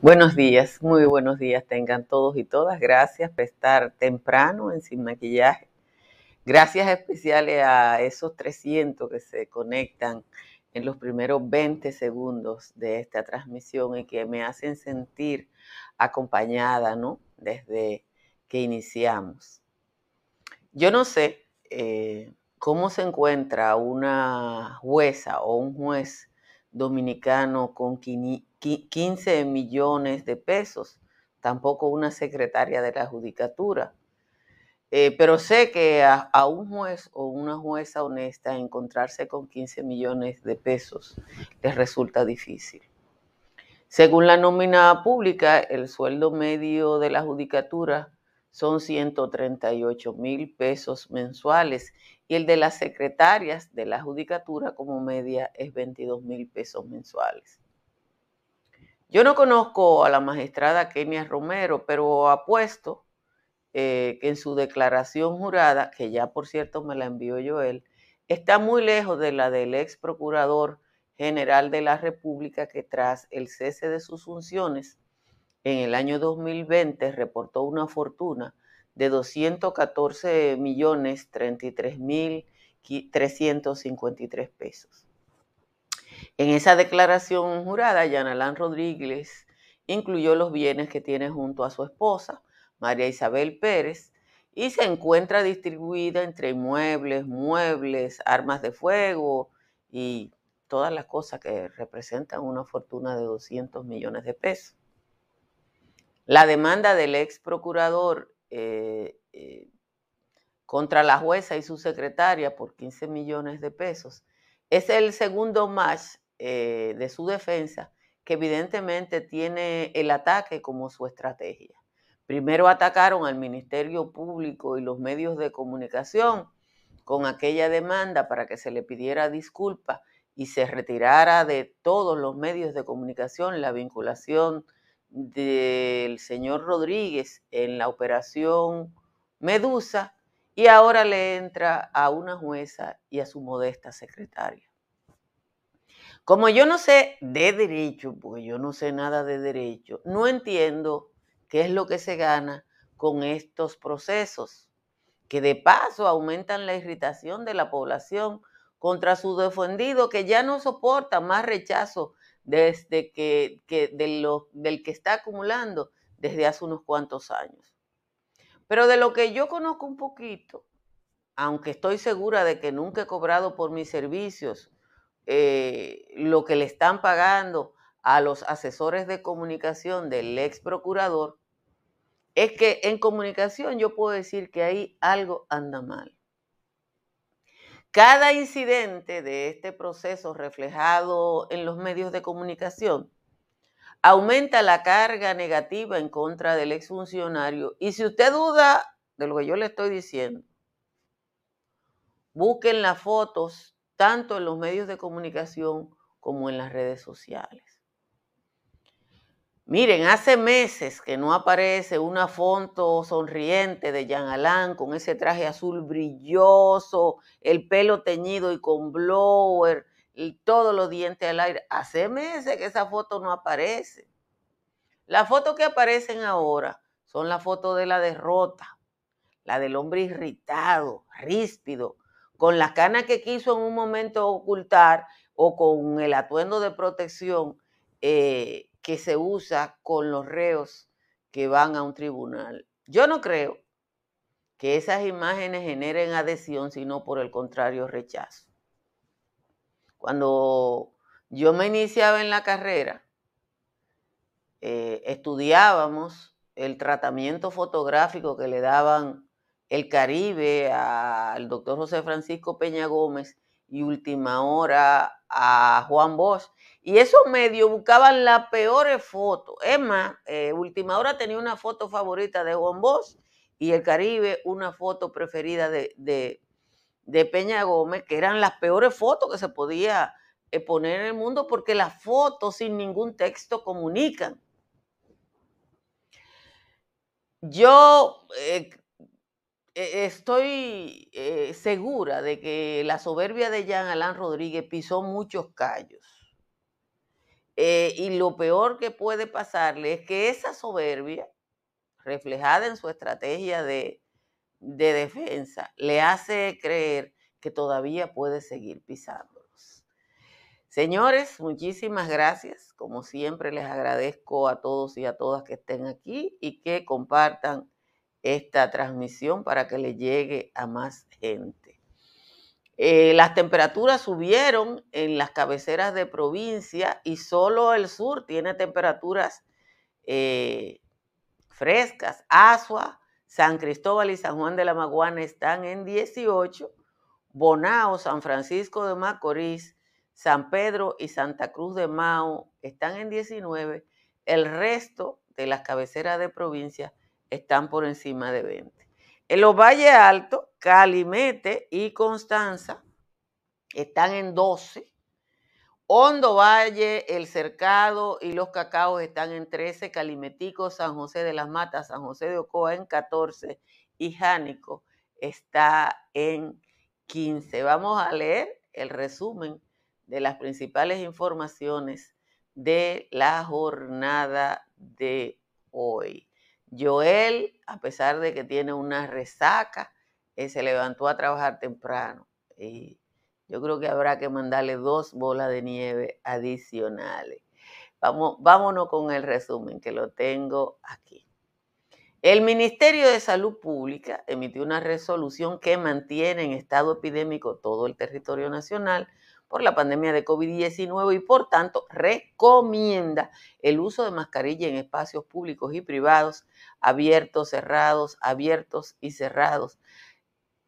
Buenos 0.00 0.36
días, 0.36 0.80
muy 0.80 1.06
buenos 1.06 1.40
días 1.40 1.64
tengan 1.66 2.04
todos 2.04 2.36
y 2.36 2.44
todas. 2.44 2.78
Gracias 2.78 3.32
por 3.32 3.40
estar 3.40 3.90
temprano 3.98 4.70
en 4.70 4.80
Sin 4.80 5.02
Maquillaje. 5.02 5.68
Gracias 6.46 6.88
especiales 6.88 7.64
a 7.64 8.00
esos 8.00 8.36
300 8.36 9.10
que 9.10 9.18
se 9.18 9.48
conectan 9.48 10.22
en 10.72 10.84
los 10.84 10.98
primeros 10.98 11.50
20 11.50 11.90
segundos 11.90 12.70
de 12.76 13.00
esta 13.00 13.24
transmisión 13.24 13.98
y 13.98 14.04
que 14.04 14.24
me 14.24 14.44
hacen 14.44 14.76
sentir 14.76 15.48
acompañada, 15.96 16.94
¿no? 16.94 17.18
Desde 17.36 18.04
que 18.46 18.60
iniciamos. 18.60 19.62
Yo 20.70 20.92
no 20.92 21.04
sé 21.04 21.44
eh, 21.70 22.32
cómo 22.60 22.88
se 22.88 23.02
encuentra 23.02 23.74
una 23.74 24.78
jueza 24.80 25.40
o 25.40 25.56
un 25.56 25.74
juez 25.74 26.30
dominicano 26.70 27.74
con 27.74 27.96
15 28.60 29.44
millones 29.44 30.24
de 30.24 30.36
pesos, 30.36 30.98
tampoco 31.40 31.88
una 31.88 32.10
secretaria 32.10 32.82
de 32.82 32.92
la 32.92 33.06
judicatura. 33.06 33.92
Eh, 34.90 35.14
pero 35.18 35.38
sé 35.38 35.70
que 35.70 36.02
a, 36.02 36.14
a, 36.14 36.46
un 36.46 36.68
juez 36.70 37.10
o 37.12 37.26
una 37.26 37.58
jueza 37.58 38.02
honesta 38.02 38.56
encontrarse 38.56 39.28
con 39.28 39.46
15 39.46 39.82
millones 39.82 40.42
de 40.42 40.56
pesos 40.56 41.20
les 41.62 41.74
resulta 41.74 42.24
difícil. 42.24 42.80
Según 43.88 44.26
la 44.26 44.36
nómina 44.36 45.02
pública, 45.02 45.60
el 45.60 45.88
sueldo 45.88 46.30
medio 46.30 46.98
de 46.98 47.10
la 47.10 47.22
judicatura 47.22 48.12
son 48.50 48.80
138 48.80 50.12
mil 50.14 50.54
pesos 50.54 51.10
mensuales 51.10 51.92
y 52.26 52.34
el 52.34 52.46
de 52.46 52.56
las 52.56 52.76
secretarias 52.76 53.74
de 53.74 53.86
la 53.86 54.02
judicatura 54.02 54.74
como 54.74 55.00
media 55.00 55.50
es 55.54 55.72
22 55.72 56.22
mil 56.22 56.48
pesos 56.48 56.86
mensuales. 56.86 57.60
Yo 59.10 59.24
no 59.24 59.34
conozco 59.34 60.04
a 60.04 60.10
la 60.10 60.20
magistrada 60.20 60.90
Kenia 60.90 61.24
Romero, 61.24 61.86
pero 61.86 62.28
apuesto 62.28 63.06
eh, 63.72 64.18
que 64.20 64.28
en 64.28 64.36
su 64.36 64.54
declaración 64.54 65.38
jurada, 65.38 65.90
que 65.90 66.10
ya 66.10 66.32
por 66.34 66.46
cierto 66.46 66.84
me 66.84 66.94
la 66.94 67.06
envió 67.06 67.36
Joel, 67.36 67.84
está 68.26 68.58
muy 68.58 68.84
lejos 68.84 69.18
de 69.18 69.32
la 69.32 69.50
del 69.50 69.72
ex 69.74 69.96
procurador 69.96 70.78
general 71.16 71.70
de 71.70 71.80
la 71.80 71.96
República 71.96 72.68
que 72.68 72.82
tras 72.82 73.28
el 73.30 73.48
cese 73.48 73.88
de 73.88 74.00
sus 74.00 74.24
funciones 74.26 74.98
en 75.64 75.78
el 75.78 75.94
año 75.94 76.18
2020 76.18 77.10
reportó 77.12 77.62
una 77.62 77.86
fortuna 77.86 78.54
de 78.94 79.08
214 79.08 80.58
millones 80.58 81.30
33 81.30 81.98
mil 81.98 82.44
353 83.10 84.50
pesos. 84.50 85.07
En 86.36 86.50
esa 86.50 86.76
declaración 86.76 87.64
jurada, 87.64 88.06
Yanalán 88.06 88.56
Rodríguez 88.56 89.46
incluyó 89.86 90.34
los 90.34 90.52
bienes 90.52 90.88
que 90.88 91.00
tiene 91.00 91.30
junto 91.30 91.64
a 91.64 91.70
su 91.70 91.82
esposa, 91.84 92.42
María 92.78 93.08
Isabel 93.08 93.58
Pérez, 93.58 94.12
y 94.54 94.70
se 94.70 94.84
encuentra 94.84 95.42
distribuida 95.42 96.22
entre 96.22 96.50
inmuebles, 96.50 97.26
muebles, 97.26 98.20
armas 98.24 98.60
de 98.62 98.72
fuego 98.72 99.50
y 99.90 100.32
todas 100.66 100.92
las 100.92 101.06
cosas 101.06 101.40
que 101.40 101.68
representan 101.68 102.40
una 102.40 102.64
fortuna 102.64 103.16
de 103.16 103.24
200 103.24 103.84
millones 103.84 104.24
de 104.24 104.34
pesos. 104.34 104.76
La 106.26 106.44
demanda 106.46 106.94
del 106.94 107.14
ex 107.14 107.38
procurador 107.38 108.34
eh, 108.50 109.18
eh, 109.32 109.68
contra 110.66 111.02
la 111.02 111.18
jueza 111.18 111.56
y 111.56 111.62
su 111.62 111.78
secretaria 111.78 112.54
por 112.54 112.74
15 112.74 113.06
millones 113.06 113.60
de 113.60 113.70
pesos 113.70 114.24
es 114.70 114.90
el 114.90 115.12
segundo 115.12 115.68
match 115.68 116.16
eh, 116.38 116.94
de 116.98 117.08
su 117.08 117.26
defensa 117.26 117.92
que 118.24 118.34
evidentemente 118.34 119.22
tiene 119.22 119.90
el 119.94 120.10
ataque 120.10 120.60
como 120.60 120.90
su 120.90 121.06
estrategia. 121.06 121.74
Primero 122.26 122.68
atacaron 122.68 123.24
al 123.24 123.38
Ministerio 123.38 124.12
Público 124.12 124.76
y 124.76 124.82
los 124.82 124.98
medios 124.98 125.38
de 125.38 125.50
comunicación 125.50 126.46
con 127.04 127.24
aquella 127.24 127.70
demanda 127.70 128.28
para 128.28 128.46
que 128.46 128.58
se 128.58 128.70
le 128.70 128.82
pidiera 128.82 129.30
disculpa 129.30 130.02
y 130.34 130.44
se 130.44 130.66
retirara 130.66 131.46
de 131.46 131.74
todos 131.80 132.18
los 132.18 132.36
medios 132.36 132.74
de 132.74 132.84
comunicación 132.84 133.62
la 133.62 133.72
vinculación 133.72 134.66
del 135.08 136.18
señor 136.18 136.64
Rodríguez 136.64 137.42
en 137.50 137.78
la 137.78 137.88
operación 137.88 138.94
Medusa 139.38 140.14
y 140.58 140.66
ahora 140.66 141.04
le 141.04 141.36
entra 141.36 141.88
a 141.94 142.10
una 142.10 142.36
jueza 142.36 142.98
y 143.10 143.20
a 143.20 143.26
su 143.26 143.40
modesta 143.40 143.92
secretaria. 143.92 144.68
Como 146.24 146.48
yo 146.48 146.66
no 146.66 146.78
sé 146.78 147.16
de 147.20 147.52
derecho, 147.52 148.16
porque 148.20 148.42
yo 148.42 148.58
no 148.58 148.72
sé 148.72 148.90
nada 148.90 149.22
de 149.22 149.38
derecho, 149.38 150.00
no 150.04 150.26
entiendo 150.26 151.12
qué 151.46 151.60
es 151.60 151.70
lo 151.70 151.86
que 151.86 152.00
se 152.00 152.16
gana 152.16 152.66
con 152.96 153.22
estos 153.22 153.76
procesos, 153.76 154.68
que 155.28 155.40
de 155.40 155.54
paso 155.54 156.08
aumentan 156.08 156.66
la 156.66 156.74
irritación 156.74 157.44
de 157.44 157.54
la 157.54 157.70
población 157.70 158.42
contra 158.80 159.14
su 159.14 159.36
defendido 159.36 160.08
que 160.08 160.24
ya 160.24 160.42
no 160.42 160.58
soporta 160.58 161.20
más 161.20 161.46
rechazo 161.46 162.14
desde 162.42 163.12
que, 163.12 163.62
del 163.92 164.82
que 164.82 164.90
está 164.90 165.12
acumulando 165.12 165.92
desde 166.16 166.48
hace 166.48 166.64
unos 166.64 166.82
cuantos 166.82 167.30
años. 167.30 167.77
Pero 168.68 168.86
de 168.86 168.98
lo 168.98 169.12
que 169.12 169.32
yo 169.32 169.48
conozco 169.48 169.86
un 169.86 169.96
poquito, 169.96 170.64
aunque 171.34 171.70
estoy 171.70 171.98
segura 171.98 172.44
de 172.44 172.60
que 172.60 172.70
nunca 172.70 173.02
he 173.02 173.06
cobrado 173.06 173.56
por 173.56 173.70
mis 173.70 173.90
servicios 173.90 174.70
eh, 175.26 176.06
lo 176.16 176.44
que 176.44 176.56
le 176.56 176.64
están 176.64 177.00
pagando 177.00 177.74
a 178.02 178.20
los 178.20 178.42
asesores 178.44 179.06
de 179.06 179.22
comunicación 179.22 180.10
del 180.10 180.38
ex 180.38 180.60
procurador, 180.60 181.38
es 182.34 182.52
que 182.52 182.80
en 182.84 182.98
comunicación 182.98 183.78
yo 183.78 183.94
puedo 183.94 184.14
decir 184.14 184.50
que 184.50 184.62
ahí 184.62 184.96
algo 185.00 185.46
anda 185.48 185.82
mal. 185.82 186.14
Cada 187.90 188.32
incidente 188.32 189.22
de 189.22 189.48
este 189.48 189.72
proceso 189.72 190.34
reflejado 190.34 191.48
en 191.50 191.64
los 191.64 191.78
medios 191.78 192.12
de 192.12 192.22
comunicación 192.22 193.10
aumenta 194.02 194.62
la 194.62 194.82
carga 194.82 195.34
negativa 195.34 195.98
en 195.98 196.08
contra 196.08 196.56
del 196.56 196.72
exfuncionario. 196.72 197.76
Y 197.78 197.92
si 197.92 198.04
usted 198.04 198.32
duda 198.32 198.96
de 199.16 199.26
lo 199.26 199.36
que 199.36 199.46
yo 199.46 199.56
le 199.56 199.66
estoy 199.66 199.90
diciendo, 199.90 200.42
busquen 202.32 202.82
las 202.82 203.00
fotos 203.00 203.76
tanto 203.96 204.36
en 204.36 204.44
los 204.44 204.58
medios 204.58 204.86
de 204.86 204.96
comunicación 204.96 205.90
como 206.20 206.48
en 206.48 206.58
las 206.58 206.72
redes 206.72 207.02
sociales. 207.02 207.78
Miren, 209.70 210.06
hace 210.06 210.38
meses 210.38 211.02
que 211.02 211.18
no 211.18 211.34
aparece 211.34 211.98
una 211.98 212.26
foto 212.26 213.04
sonriente 213.04 213.92
de 213.92 214.06
Jean 214.06 214.28
Alain 214.28 214.76
con 214.76 214.94
ese 214.94 215.14
traje 215.14 215.46
azul 215.46 215.82
brilloso, 215.82 217.16
el 217.42 217.68
pelo 217.68 218.02
teñido 218.02 218.50
y 218.52 218.62
con 218.62 218.92
blower, 218.92 219.84
y 220.18 220.32
todos 220.44 220.74
los 220.74 220.90
dientes 220.90 221.30
al 221.30 221.38
aire. 221.38 221.64
Hace 221.70 222.08
meses 222.08 222.56
que 222.56 222.64
esa 222.64 222.86
foto 222.86 223.20
no 223.20 223.30
aparece. 223.30 224.10
Las 225.06 225.28
fotos 225.28 225.54
que 225.54 225.62
aparecen 225.62 226.22
ahora 226.22 226.82
son 227.04 227.28
las 227.28 227.42
fotos 227.44 227.76
de 227.76 227.86
la 227.86 228.00
derrota, 228.00 228.78
la 229.44 229.60
del 229.60 229.76
hombre 229.76 230.00
irritado, 230.00 231.06
ríspido, 231.20 231.98
con 232.36 232.58
las 232.58 232.72
canas 232.72 233.04
que 233.04 233.22
quiso 233.22 233.56
en 233.56 233.62
un 233.62 233.74
momento 233.76 234.26
ocultar 234.26 235.06
o 235.34 235.54
con 235.54 236.00
el 236.00 236.12
atuendo 236.14 236.58
de 236.58 236.72
protección. 236.72 237.56
Eh, 238.00 238.68
que 238.82 238.96
se 238.96 239.16
usa 239.16 239.78
con 239.82 240.10
los 240.10 240.24
reos 240.24 240.88
que 241.30 241.46
van 241.46 241.76
a 241.76 241.82
un 241.82 241.92
tribunal. 241.92 242.66
Yo 242.86 243.06
no 243.06 243.20
creo 243.20 243.58
que 244.56 244.76
esas 244.76 245.04
imágenes 245.04 245.62
generen 245.62 246.12
adhesión, 246.12 246.72
sino 246.72 247.04
por 247.04 247.18
el 247.18 247.30
contrario, 247.30 247.86
rechazo. 247.86 248.47
Cuando 249.98 250.92
yo 251.28 251.52
me 251.52 251.66
iniciaba 251.66 252.20
en 252.20 252.30
la 252.30 252.42
carrera, 252.42 253.04
eh, 254.60 255.02
estudiábamos 255.06 256.36
el 256.54 256.78
tratamiento 256.78 257.50
fotográfico 257.50 258.36
que 258.36 258.48
le 258.48 258.60
daban 258.60 259.28
el 259.68 259.88
Caribe 259.88 260.72
al 260.72 261.48
doctor 261.48 261.76
José 261.76 262.02
Francisco 262.02 262.58
Peña 262.58 262.86
Gómez 262.86 263.38
y 263.68 263.82
Última 263.82 264.42
Hora 264.42 265.22
a 265.28 265.84
Juan 265.88 266.16
Bosch. 266.16 266.44
Y 266.80 266.98
esos 266.98 267.20
medios 267.26 267.70
buscaban 267.70 268.24
las 268.24 268.48
peores 268.48 269.04
fotos. 269.04 269.56
Es 269.62 269.78
más, 269.78 270.16
eh, 270.24 270.52
Última 270.52 270.98
Hora 270.98 271.18
tenía 271.18 271.38
una 271.38 271.56
foto 271.56 271.88
favorita 271.88 272.44
de 272.44 272.54
Juan 272.54 272.80
Bosch 272.80 273.16
y 273.58 273.72
el 273.72 273.82
Caribe 273.82 274.40
una 274.44 274.72
foto 274.72 275.12
preferida 275.12 275.68
de, 275.68 275.92
de, 275.96 276.40
Peña 277.08 277.62
Gómez, 277.62 278.04
que 278.04 278.18
eran 278.18 278.40
las 278.40 278.52
peores 278.58 278.94
fotos 278.94 279.32
que 279.32 279.38
se 279.38 279.48
podía 279.48 280.14
eh, 280.50 280.60
poner 280.60 281.00
en 281.00 281.06
el 281.08 281.14
mundo 281.14 281.46
porque 281.46 281.74
las 281.74 282.02
fotos 282.02 282.56
sin 282.56 282.76
ningún 282.76 283.16
texto 283.16 283.64
comunican. 283.64 284.40
Yo 287.40 288.26
eh, 288.38 288.70
e, 289.74 290.04
estoy 290.06 291.08
eh, 291.12 291.54
segura 291.54 292.22
de 292.22 292.40
que 292.40 292.82
la 292.84 292.98
soberbia 292.98 293.50
de 293.50 293.64
Jean 293.64 293.86
Alain 293.86 294.14
Rodríguez 294.14 294.64
pisó 294.64 295.02
muchos 295.02 295.52
callos. 295.54 296.00
y 297.56 298.16
lo 298.18 298.36
peor 298.36 298.78
que 298.78 298.90
puede 298.90 299.26
pasarle 299.26 299.94
es 299.94 300.06
que 300.06 300.28
esa 300.28 300.54
soberbia 300.54 301.28
reflejada 302.04 302.66
en 302.66 302.76
su 302.76 302.88
estrategia 302.88 303.62
de, 303.64 304.00
defensa, 304.60 305.72
le 305.76 306.00
hace 306.00 306.58
creer 306.60 307.14
que 307.40 307.50
todavía 307.50 308.12
puede 308.12 308.40
seguir 308.40 308.82
pisándolos. 308.84 309.38
Señores, 310.68 311.40
muchísimas 311.40 312.08
gracias. 312.08 312.72
Como 312.74 313.02
siempre, 313.02 313.52
les 313.52 313.64
agradezco 313.64 314.48
a 314.48 314.60
todos 314.60 314.96
y 314.98 315.06
a 315.06 315.16
todas 315.16 315.42
que 315.42 315.54
estén 315.54 315.86
aquí 315.86 316.36
y 316.40 316.60
que 316.60 316.84
compartan 316.84 317.70
esta 318.22 318.70
transmisión 318.70 319.44
para 319.44 319.66
que 319.66 319.78
le 319.78 319.94
llegue 319.96 320.52
a 320.54 320.66
más 320.66 321.06
gente. 321.20 321.80
Eh, 322.76 323.12
las 323.14 323.34
temperaturas 323.34 324.02
subieron 324.02 324.84
en 324.92 325.18
las 325.18 325.32
cabeceras 325.32 325.94
de 325.94 326.06
provincia 326.06 327.00
y 327.02 327.16
solo 327.16 327.74
el 327.74 327.88
sur 327.88 328.24
tiene 328.24 328.54
temperaturas 328.54 329.42
eh, 330.06 330.80
frescas. 331.48 332.24
Asua, 332.28 332.97
San 333.28 333.58
Cristóbal 333.58 334.10
y 334.10 334.16
San 334.16 334.36
Juan 334.38 334.56
de 334.56 334.64
la 334.64 334.72
Maguana 334.72 335.22
están 335.22 335.64
en 335.64 335.84
18. 335.84 336.72
Bonao, 337.28 337.98
San 337.98 338.22
Francisco 338.22 338.86
de 338.86 338.94
Macorís, 338.94 339.76
San 340.14 340.48
Pedro 340.48 340.96
y 340.98 341.08
Santa 341.08 341.52
Cruz 341.52 341.76
de 341.76 341.86
Mao 341.88 342.50
están 342.62 342.96
en 342.96 343.10
19. 343.10 343.86
El 344.24 344.46
resto 344.46 345.20
de 345.36 345.46
las 345.46 345.60
cabeceras 345.60 346.18
de 346.18 346.30
provincia 346.30 346.94
están 347.28 347.68
por 347.68 347.84
encima 347.84 348.32
de 348.32 348.42
20. 348.42 348.88
En 349.28 349.40
los 349.42 349.54
valles 349.54 349.90
altos, 349.90 350.46
Calimete 350.58 351.68
y 351.70 351.92
Constanza 351.92 352.82
están 353.74 354.14
en 354.14 354.34
12. 354.34 354.90
Hondo 355.90 356.34
Valle, 356.34 357.06
El 357.08 357.26
Cercado 357.26 358.18
y 358.20 358.34
Los 358.34 358.50
Cacaos 358.50 359.00
están 359.00 359.32
en 359.32 359.48
13, 359.48 359.90
Calimetico, 359.90 360.68
San 360.68 360.94
José 360.94 361.24
de 361.24 361.32
las 361.32 361.48
Matas, 361.48 361.88
San 361.88 362.02
José 362.02 362.28
de 362.28 362.36
Ocoa 362.36 362.74
en 362.74 362.84
14 362.84 363.58
y 363.96 364.12
Jánico 364.12 364.84
está 365.16 366.04
en 366.12 366.60
15. 367.06 367.62
Vamos 367.62 368.02
a 368.02 368.12
leer 368.12 368.60
el 368.74 368.90
resumen 368.90 369.62
de 370.04 370.20
las 370.20 370.36
principales 370.36 370.98
informaciones 370.98 372.14
de 372.54 373.08
la 373.10 373.42
jornada 373.44 374.68
de 374.76 375.40
hoy. 375.70 376.28
Joel, 376.70 377.58
a 377.66 377.80
pesar 377.80 378.20
de 378.20 378.34
que 378.34 378.44
tiene 378.44 378.74
una 378.74 379.06
resaca, 379.06 379.90
eh, 380.36 380.50
se 380.50 380.62
levantó 380.62 381.08
a 381.08 381.16
trabajar 381.16 381.58
temprano 381.58 382.28
y 382.58 383.00
yo 383.48 383.60
creo 383.62 383.80
que 383.80 383.88
habrá 383.88 384.18
que 384.18 384.28
mandarle 384.28 384.76
dos 384.76 385.12
bolas 385.14 385.50
de 385.50 385.62
nieve 385.62 386.20
adicionales. 386.22 387.42
Vamos, 388.00 388.36
vámonos 388.40 388.88
con 388.88 389.10
el 389.10 389.22
resumen, 389.22 389.80
que 389.80 389.90
lo 389.90 390.10
tengo 390.10 390.78
aquí. 390.82 391.26
El 392.20 392.42
Ministerio 392.42 393.08
de 393.08 393.20
Salud 393.20 393.58
Pública 393.60 394.24
emitió 394.26 394.62
una 394.62 394.80
resolución 394.80 395.60
que 395.60 395.76
mantiene 395.76 396.42
en 396.42 396.52
estado 396.52 396.92
epidémico 396.94 397.56
todo 397.56 397.86
el 397.86 397.96
territorio 397.96 398.50
nacional 398.50 399.08
por 399.48 399.62
la 399.62 399.74
pandemia 399.74 400.12
de 400.12 400.24
COVID-19 400.24 401.14
y 401.14 401.20
por 401.20 401.48
tanto 401.48 401.86
recomienda 401.88 403.30
el 403.60 403.80
uso 403.80 404.04
de 404.04 404.10
mascarilla 404.10 404.68
en 404.68 404.76
espacios 404.76 405.24
públicos 405.24 405.72
y 405.74 405.80
privados, 405.80 406.44
abiertos, 406.80 407.50
cerrados, 407.50 408.18
abiertos 408.20 408.96
y 409.00 409.12
cerrados. 409.12 409.78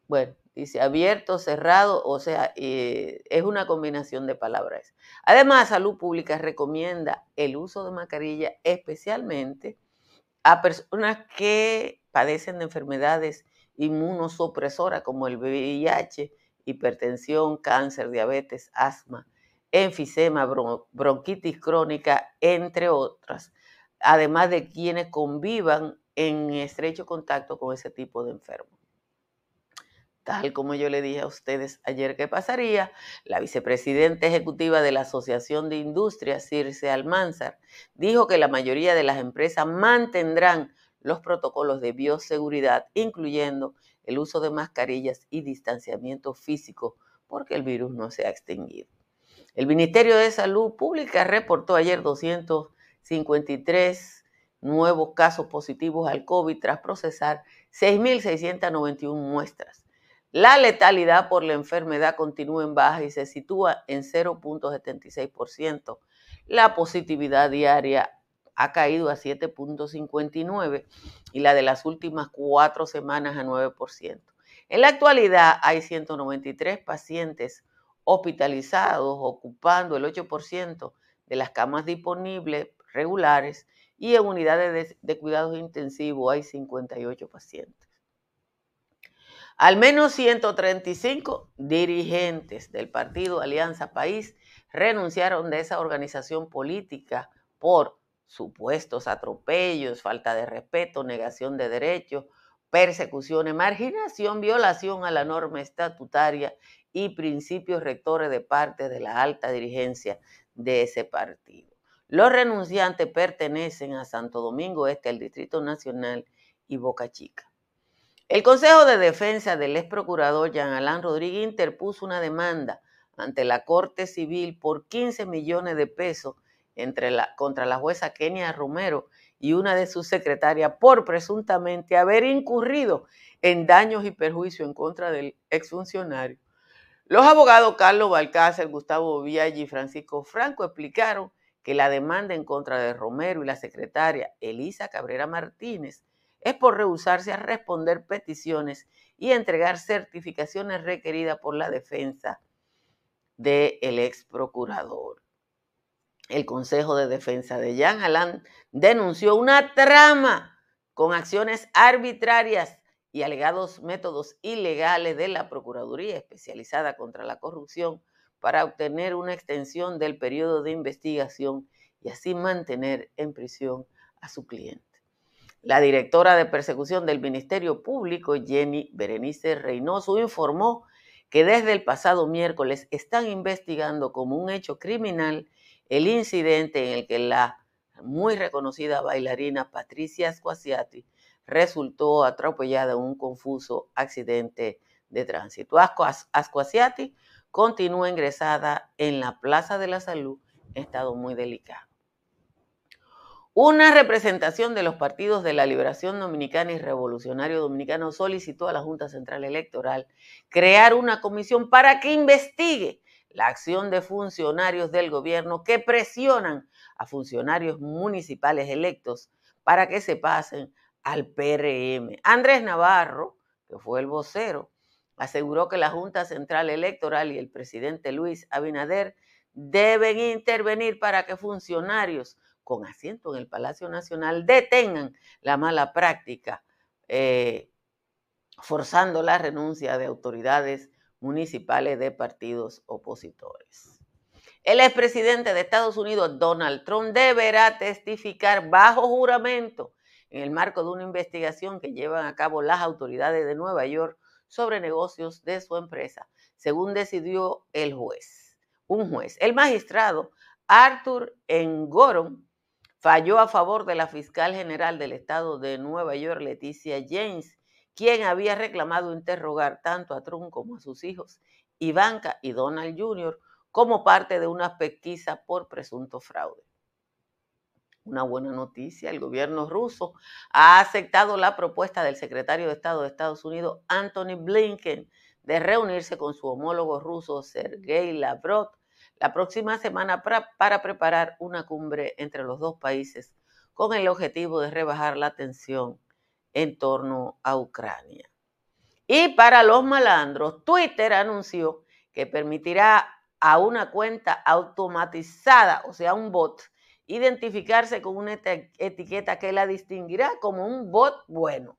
Bueno, 0.07 0.35
Dice 0.53 0.81
abierto, 0.81 1.39
cerrado, 1.39 2.03
o 2.03 2.19
sea, 2.19 2.51
eh, 2.57 3.21
es 3.29 3.43
una 3.43 3.67
combinación 3.67 4.27
de 4.27 4.35
palabras. 4.35 4.93
Además, 5.23 5.69
Salud 5.69 5.97
Pública 5.97 6.37
recomienda 6.37 7.25
el 7.37 7.55
uso 7.55 7.85
de 7.85 7.91
mascarilla 7.91 8.53
especialmente 8.63 9.77
a 10.43 10.61
personas 10.61 11.19
que 11.37 12.01
padecen 12.11 12.59
de 12.59 12.65
enfermedades 12.65 13.45
inmunosupresoras 13.77 15.03
como 15.03 15.27
el 15.27 15.37
VIH, 15.37 16.33
hipertensión, 16.65 17.57
cáncer, 17.57 18.09
diabetes, 18.11 18.71
asma, 18.73 19.27
enfisema, 19.71 20.45
bronquitis 20.91 21.59
crónica, 21.61 22.35
entre 22.41 22.89
otras, 22.89 23.53
además 24.01 24.49
de 24.49 24.69
quienes 24.69 25.07
convivan 25.07 25.97
en 26.15 26.51
estrecho 26.51 27.05
contacto 27.05 27.57
con 27.57 27.73
ese 27.73 27.89
tipo 27.89 28.23
de 28.25 28.31
enfermos. 28.31 28.80
Tal 30.23 30.53
como 30.53 30.75
yo 30.75 30.87
le 30.89 31.01
dije 31.01 31.21
a 31.21 31.27
ustedes 31.27 31.81
ayer 31.83 32.15
que 32.15 32.27
pasaría, 32.27 32.91
la 33.23 33.39
vicepresidenta 33.39 34.27
ejecutiva 34.27 34.81
de 34.81 34.91
la 34.91 35.01
Asociación 35.01 35.67
de 35.69 35.77
Industrias, 35.77 36.45
Circe 36.45 36.91
Almanzar, 36.91 37.57
dijo 37.95 38.27
que 38.27 38.37
la 38.37 38.47
mayoría 38.47 38.93
de 38.93 39.01
las 39.01 39.17
empresas 39.17 39.65
mantendrán 39.65 40.75
los 40.99 41.21
protocolos 41.21 41.81
de 41.81 41.93
bioseguridad, 41.93 42.85
incluyendo 42.93 43.73
el 44.03 44.19
uso 44.19 44.39
de 44.41 44.51
mascarillas 44.51 45.25
y 45.31 45.41
distanciamiento 45.41 46.35
físico, 46.35 46.97
porque 47.25 47.55
el 47.55 47.63
virus 47.63 47.89
no 47.91 48.11
se 48.11 48.27
ha 48.27 48.29
extinguido. 48.29 48.87
El 49.55 49.65
Ministerio 49.65 50.15
de 50.15 50.29
Salud 50.31 50.75
Pública 50.75 51.23
reportó 51.23 51.73
ayer 51.75 52.03
253 52.03 54.23
nuevos 54.61 55.13
casos 55.15 55.47
positivos 55.47 56.07
al 56.09 56.25
COVID 56.25 56.59
tras 56.59 56.81
procesar 56.81 57.43
6.691 57.71 59.15
muestras. 59.15 59.80
La 60.31 60.57
letalidad 60.57 61.27
por 61.27 61.43
la 61.43 61.53
enfermedad 61.53 62.15
continúa 62.15 62.63
en 62.63 62.73
baja 62.73 63.03
y 63.03 63.11
se 63.11 63.25
sitúa 63.25 63.83
en 63.87 64.03
0.76%. 64.03 65.99
La 66.47 66.73
positividad 66.73 67.49
diaria 67.49 68.11
ha 68.55 68.71
caído 68.71 69.09
a 69.09 69.15
7.59 69.15 70.85
y 71.33 71.39
la 71.41 71.53
de 71.53 71.61
las 71.63 71.85
últimas 71.85 72.29
cuatro 72.31 72.85
semanas 72.85 73.35
a 73.35 73.43
9%. 73.43 74.21
En 74.69 74.79
la 74.79 74.87
actualidad 74.87 75.57
hay 75.63 75.81
193 75.81 76.79
pacientes 76.79 77.65
hospitalizados, 78.05 79.17
ocupando 79.19 79.97
el 79.97 80.05
8% 80.05 80.93
de 81.25 81.35
las 81.35 81.49
camas 81.49 81.85
disponibles 81.85 82.69
regulares 82.93 83.67
y 83.97 84.15
en 84.15 84.25
unidades 84.25 84.95
de, 85.01 85.19
cuidados 85.19 85.57
intensivos 85.57 86.33
hay 86.33 86.43
58 86.43 87.29
pacientes. 87.29 87.90
Al 89.61 89.77
menos 89.77 90.13
135 90.13 91.51
dirigentes 91.55 92.71
del 92.71 92.89
partido 92.89 93.41
Alianza 93.41 93.93
País 93.93 94.35
renunciaron 94.73 95.51
de 95.51 95.59
esa 95.59 95.79
organización 95.79 96.49
política 96.49 97.29
por 97.59 97.99
supuestos 98.25 99.07
atropellos, 99.07 100.01
falta 100.01 100.33
de 100.33 100.47
respeto, 100.47 101.03
negación 101.03 101.57
de 101.57 101.69
derechos, 101.69 102.25
persecuciones, 102.71 103.53
marginación, 103.53 104.41
violación 104.41 105.05
a 105.05 105.11
la 105.11 105.25
norma 105.25 105.61
estatutaria 105.61 106.55
y 106.91 107.09
principios 107.09 107.83
rectores 107.83 108.31
de 108.31 108.41
parte 108.41 108.89
de 108.89 108.99
la 108.99 109.21
alta 109.21 109.51
dirigencia 109.51 110.19
de 110.55 110.81
ese 110.81 111.03
partido. 111.03 111.69
Los 112.07 112.31
renunciantes 112.31 113.05
pertenecen 113.05 113.93
a 113.93 114.05
Santo 114.05 114.41
Domingo 114.41 114.87
Este, 114.87 115.11
el 115.11 115.19
Distrito 115.19 115.61
Nacional 115.61 116.25
y 116.67 116.77
Boca 116.77 117.11
Chica. 117.11 117.50
El 118.31 118.43
Consejo 118.43 118.85
de 118.85 118.97
Defensa 118.97 119.57
del 119.57 119.75
ex 119.75 119.89
procurador 119.89 120.53
Jean 120.53 120.69
Alain 120.69 121.03
Rodríguez 121.03 121.43
interpuso 121.43 122.05
una 122.05 122.21
demanda 122.21 122.79
ante 123.17 123.43
la 123.43 123.65
Corte 123.65 124.07
Civil 124.07 124.57
por 124.57 124.85
15 124.87 125.25
millones 125.25 125.75
de 125.75 125.85
pesos 125.85 126.35
contra 127.35 127.65
la 127.65 127.75
jueza 127.75 128.13
Kenia 128.13 128.53
Romero 128.53 129.09
y 129.37 129.51
una 129.51 129.75
de 129.75 129.85
sus 129.85 130.07
secretarias 130.07 130.75
por 130.79 131.03
presuntamente 131.03 131.97
haber 131.97 132.23
incurrido 132.23 133.03
en 133.41 133.67
daños 133.67 134.05
y 134.05 134.11
perjuicios 134.11 134.65
en 134.65 134.73
contra 134.73 135.11
del 135.11 135.35
exfuncionario. 135.49 136.37
Los 137.07 137.25
abogados 137.25 137.75
Carlos 137.75 138.11
Balcácer, 138.11 138.69
Gustavo 138.69 139.23
Viaggi 139.23 139.63
y 139.63 139.67
Francisco 139.67 140.23
Franco 140.23 140.63
explicaron 140.63 141.33
que 141.63 141.73
la 141.73 141.89
demanda 141.89 142.33
en 142.33 142.45
contra 142.45 142.79
de 142.79 142.93
Romero 142.93 143.43
y 143.43 143.45
la 143.47 143.57
secretaria 143.57 144.31
Elisa 144.39 144.87
Cabrera 144.87 145.27
Martínez 145.27 146.05
es 146.41 146.55
por 146.55 146.77
rehusarse 146.77 147.31
a 147.31 147.37
responder 147.37 148.05
peticiones 148.05 148.87
y 149.17 149.31
entregar 149.31 149.77
certificaciones 149.77 150.83
requeridas 150.83 151.39
por 151.39 151.55
la 151.55 151.69
defensa 151.69 152.41
del 153.37 153.99
ex 153.99 154.25
procurador. 154.25 155.21
El 156.29 156.45
Consejo 156.45 156.95
de 156.95 157.07
Defensa 157.07 157.57
de 157.57 157.75
Jean 157.75 158.01
Alain 158.01 158.43
denunció 158.71 159.35
una 159.35 159.73
trama 159.73 160.59
con 160.93 161.13
acciones 161.13 161.67
arbitrarias 161.73 162.79
y 163.11 163.23
alegados 163.23 163.81
métodos 163.81 164.37
ilegales 164.41 165.17
de 165.17 165.27
la 165.27 165.49
Procuraduría 165.49 166.17
Especializada 166.17 166.95
contra 166.95 167.25
la 167.25 167.39
Corrupción 167.39 168.01
para 168.39 168.63
obtener 168.63 169.15
una 169.15 169.33
extensión 169.33 169.99
del 169.99 170.17
periodo 170.17 170.63
de 170.63 170.71
investigación 170.71 171.69
y 172.01 172.09
así 172.09 172.33
mantener 172.33 173.11
en 173.17 173.33
prisión 173.33 173.85
a 174.21 174.29
su 174.29 174.45
cliente. 174.45 174.90
La 175.63 175.79
directora 175.79 176.35
de 176.35 176.47
persecución 176.47 177.05
del 177.05 177.19
Ministerio 177.19 177.83
Público, 177.83 178.33
Jenny 178.33 178.89
Berenice 178.93 179.53
Reynoso, 179.53 180.17
informó 180.17 180.85
que 181.29 181.45
desde 181.45 181.71
el 181.71 181.83
pasado 181.83 182.25
miércoles 182.25 182.87
están 182.89 183.27
investigando 183.27 184.11
como 184.11 184.37
un 184.37 184.49
hecho 184.49 184.79
criminal 184.79 185.47
el 185.87 186.07
incidente 186.07 186.83
en 186.91 186.97
el 186.97 187.07
que 187.07 187.19
la 187.19 187.59
muy 188.01 188.35
reconocida 188.35 189.01
bailarina 189.01 189.69
Patricia 189.69 190.33
Squasiati 190.33 191.05
resultó 191.45 192.23
atropellada 192.23 192.93
en 192.93 192.99
un 192.99 193.15
confuso 193.15 193.89
accidente 193.93 194.79
de 195.09 195.25
tránsito. 195.25 195.77
Asquasiati 195.77 197.13
continúa 197.51 198.09
ingresada 198.09 198.91
en 198.97 199.19
la 199.19 199.39
Plaza 199.39 199.77
de 199.77 199.87
la 199.87 199.99
Salud 199.99 200.39
en 200.73 200.83
estado 200.83 201.13
muy 201.13 201.35
delicado. 201.35 201.90
Una 203.53 203.93
representación 203.93 204.75
de 204.75 204.81
los 204.81 204.95
partidos 204.95 205.43
de 205.43 205.51
la 205.51 205.65
Liberación 205.65 206.21
Dominicana 206.21 206.71
y 206.71 206.77
Revolucionario 206.77 207.59
Dominicano 207.59 208.13
solicitó 208.13 208.69
a 208.69 208.73
la 208.73 208.81
Junta 208.81 209.09
Central 209.09 209.43
Electoral 209.43 210.07
crear 210.47 210.93
una 210.93 211.19
comisión 211.19 211.69
para 211.69 211.99
que 211.99 212.13
investigue 212.13 213.01
la 213.27 213.47
acción 213.47 213.91
de 213.91 214.01
funcionarios 214.01 214.89
del 214.93 215.11
gobierno 215.11 215.65
que 215.65 215.79
presionan 215.79 216.69
a 216.95 217.05
funcionarios 217.07 217.81
municipales 217.81 218.69
electos 218.69 219.29
para 219.63 219.89
que 219.89 219.99
se 219.99 220.15
pasen 220.15 220.73
al 221.03 221.27
PRM. 221.27 222.19
Andrés 222.23 222.63
Navarro, 222.63 223.37
que 223.67 223.77
fue 223.79 223.99
el 223.99 224.07
vocero, 224.07 224.71
aseguró 225.17 225.67
que 225.67 225.75
la 225.75 225.89
Junta 225.89 226.23
Central 226.23 226.69
Electoral 226.69 227.33
y 227.33 227.37
el 227.37 227.49
presidente 227.49 228.13
Luis 228.13 228.47
Abinader 228.49 229.13
deben 229.51 230.19
intervenir 230.19 230.99
para 230.99 231.25
que 231.25 231.35
funcionarios 231.35 232.37
con 232.71 232.85
asiento 232.85 233.33
en 233.33 233.39
el 233.41 233.49
Palacio 233.49 233.89
Nacional 233.89 234.45
detengan 234.45 235.13
la 235.41 235.57
mala 235.57 235.91
práctica, 235.91 236.63
eh, 237.09 237.69
forzando 238.61 239.21
la 239.23 239.37
renuncia 239.37 239.97
de 239.97 240.05
autoridades 240.05 240.89
municipales 241.19 241.99
de 241.99 242.11
partidos 242.11 242.81
opositores. 242.85 243.99
El 244.63 244.79
expresidente 244.79 245.53
de 245.53 245.59
Estados 245.59 245.97
Unidos, 245.97 246.39
Donald 246.39 246.85
Trump, 246.85 247.11
deberá 247.13 247.77
testificar 247.77 248.69
bajo 248.69 249.05
juramento 249.05 249.93
en 250.29 250.41
el 250.41 250.51
marco 250.51 250.81
de 250.85 250.91
una 250.91 251.03
investigación 251.03 251.81
que 251.81 251.91
llevan 251.91 252.25
a 252.25 252.35
cabo 252.37 252.61
las 252.61 252.79
autoridades 252.79 253.45
de 253.45 253.55
Nueva 253.55 253.85
York 253.85 254.17
sobre 254.47 254.79
negocios 254.79 255.43
de 255.43 255.59
su 255.59 255.75
empresa, 255.75 256.29
según 256.55 256.93
decidió 256.93 257.65
el 257.73 257.93
juez, 257.93 258.57
un 258.87 259.11
juez. 259.11 259.35
El 259.41 259.53
magistrado 259.53 260.31
Arthur 260.67 261.35
Engoron 261.49 262.47
falló 263.01 263.39
a 263.39 263.47
favor 263.47 263.85
de 263.85 263.95
la 263.95 264.05
fiscal 264.05 264.53
general 264.53 264.99
del 264.99 265.11
estado 265.11 265.57
de 265.57 265.79
Nueva 265.79 266.15
York, 266.15 266.39
Leticia 266.39 267.03
James, 267.09 267.57
quien 267.95 268.23
había 268.23 268.53
reclamado 268.53 269.11
interrogar 269.11 269.81
tanto 269.83 270.13
a 270.13 270.21
Trump 270.21 270.51
como 270.51 270.75
a 270.75 270.79
sus 270.79 271.03
hijos, 271.03 271.41
Ivanka 271.79 272.37
y 272.43 272.51
Donald 272.51 272.95
Jr., 272.95 273.39
como 273.71 274.03
parte 274.03 274.39
de 274.39 274.45
una 274.45 274.77
pesquisa 274.77 275.43
por 275.47 275.67
presunto 275.67 276.19
fraude. 276.19 276.61
Una 278.03 278.21
buena 278.21 278.51
noticia, 278.51 279.09
el 279.09 279.19
gobierno 279.19 279.67
ruso 279.67 280.13
ha 280.51 280.79
aceptado 280.79 281.37
la 281.37 281.55
propuesta 281.55 282.03
del 282.03 282.15
secretario 282.15 282.67
de 282.67 282.73
Estado 282.73 283.01
de 283.01 283.07
Estados 283.07 283.43
Unidos, 283.45 283.79
Anthony 283.87 284.35
Blinken, 284.37 285.09
de 285.41 285.59
reunirse 285.59 286.19
con 286.19 286.35
su 286.35 286.47
homólogo 286.47 286.99
ruso, 286.99 287.41
Sergei 287.41 288.13
Lavrov, 288.13 288.69
la 289.21 289.33
próxima 289.33 289.77
semana 289.77 290.23
para, 290.23 290.81
preparar 290.81 291.35
una 291.37 291.67
cumbre 291.67 292.15
entre 292.17 292.43
los 292.43 292.59
dos 292.59 292.79
países 292.79 293.35
con 293.75 293.93
el 293.93 294.07
objetivo 294.07 294.59
de 294.59 294.71
rebajar 294.71 295.15
la 295.15 295.35
tensión 295.35 295.99
en 296.53 296.77
torno 296.79 297.39
a 297.43 297.55
Ucrania. 297.55 298.27
Y 299.05 299.29
para 299.35 299.61
los 299.61 299.83
malandros, 299.83 300.65
Twitter 300.65 301.13
anunció 301.13 301.85
que 302.11 302.25
permitirá 302.25 303.07
a 303.39 303.59
una 303.59 303.91
cuenta 303.91 304.33
automatizada, 304.33 305.83
o 305.85 305.93
sea, 305.93 306.15
un 306.15 306.31
bot, 306.31 306.63
identificarse 307.05 308.01
con 308.01 308.17
una 308.17 308.39
etiqueta 308.79 309.37
que 309.37 309.51
la 309.51 309.67
distinguirá 309.67 310.31
como 310.41 310.65
un 310.65 310.91
bot 310.91 311.23
bueno. 311.27 311.77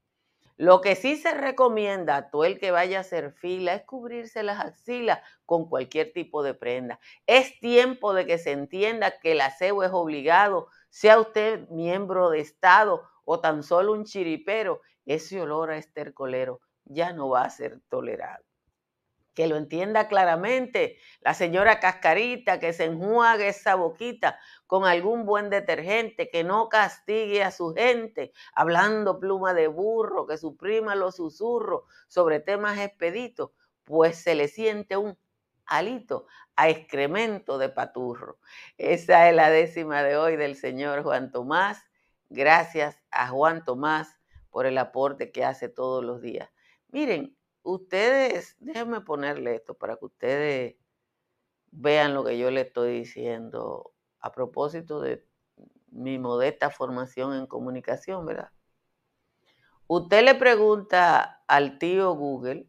Lo 0.58 0.80
que 0.82 0.96
sí 0.96 1.16
se 1.16 1.34
recomienda 1.34 2.16
a 2.16 2.30
todo 2.30 2.46
el 2.46 2.60
que 2.60 2.70
vaya 2.70 3.00
a 3.00 3.02
hacer 3.02 3.34
fila 3.34 3.74
es 3.74 3.84
cubrirse 3.84 4.44
las 4.44 4.60
axilas 4.60 5.20
con 5.48 5.68
cualquier 5.68 6.14
tipo 6.14 6.44
de 6.44 6.54
prenda. 6.54 7.00
Es 7.26 7.60
tiempo 7.60 8.14
de 8.14 8.28
que 8.28 8.38
se 8.38 8.52
entienda 8.52 9.20
que 9.20 9.32
el 9.32 9.42
aseo 9.42 9.82
es 9.82 9.92
obligado, 9.92 10.68
sea 10.90 11.20
usted 11.20 11.68
miembro 11.70 12.30
de 12.30 12.42
Estado 12.42 13.10
o 13.26 13.40
tan 13.40 13.64
solo 13.64 13.94
un 13.94 14.06
chiripero, 14.06 14.82
ese 15.06 15.42
olor 15.42 15.72
a 15.72 15.78
estercolero 15.78 16.62
ya 16.86 17.12
no 17.12 17.30
va 17.30 17.44
a 17.44 17.50
ser 17.50 17.82
tolerado 17.90 18.51
que 19.34 19.48
lo 19.48 19.56
entienda 19.56 20.08
claramente, 20.08 20.98
la 21.22 21.34
señora 21.34 21.80
Cascarita, 21.80 22.60
que 22.60 22.74
se 22.74 22.86
enjuague 22.86 23.48
esa 23.48 23.76
boquita 23.76 24.40
con 24.68 24.86
algún 24.86 25.26
buen 25.26 25.50
detergente, 25.50 26.30
que 26.30 26.44
no 26.44 26.70
castigue 26.70 27.44
a 27.44 27.52
su 27.52 27.74
gente, 27.74 28.34
hablando 28.54 29.20
pluma 29.20 29.54
de 29.54 29.68
burro, 29.68 30.28
que 30.28 30.38
suprima 30.38 30.96
los 30.96 31.16
susurros 31.16 31.84
sobre 32.08 32.40
temas 32.40 32.80
expeditos, 32.80 33.52
pues 33.86 34.18
se 34.18 34.36
le 34.36 34.48
siente 34.48 34.98
un 34.98 35.18
alito 35.66 36.28
a 36.56 36.70
excremento 36.70 37.58
de 37.58 37.70
paturro. 37.70 38.40
Esa 38.78 39.30
es 39.30 39.36
la 39.36 39.50
décima 39.50 40.04
de 40.04 40.18
hoy 40.18 40.36
del 40.36 40.56
señor 40.56 41.04
Juan 41.04 41.32
Tomás. 41.32 41.82
Gracias 42.30 43.02
a 43.12 43.30
Juan 43.30 43.64
Tomás 43.64 44.20
por 44.50 44.66
el 44.66 44.78
aporte 44.78 45.32
que 45.32 45.46
hace 45.46 45.70
todos 45.70 46.04
los 46.04 46.22
días. 46.22 46.50
Miren, 46.90 47.38
ustedes, 47.64 48.56
déjenme 48.60 49.02
ponerle 49.02 49.56
esto 49.56 49.74
para 49.74 49.98
que 49.98 50.06
ustedes 50.06 50.76
vean 51.72 52.14
lo 52.14 52.24
que 52.24 52.38
yo 52.38 52.52
le 52.52 52.62
estoy 52.62 53.00
diciendo 53.00 53.94
a 54.20 54.32
propósito 54.32 55.02
de 55.02 55.26
mi 55.92 56.20
modesta 56.20 56.70
formación 56.70 57.34
en 57.34 57.48
comunicación, 57.48 58.26
¿verdad? 58.26 58.52
Usted 59.88 60.24
le 60.24 60.36
pregunta 60.36 61.44
al 61.48 61.78
tío 61.78 62.14
Google, 62.14 62.68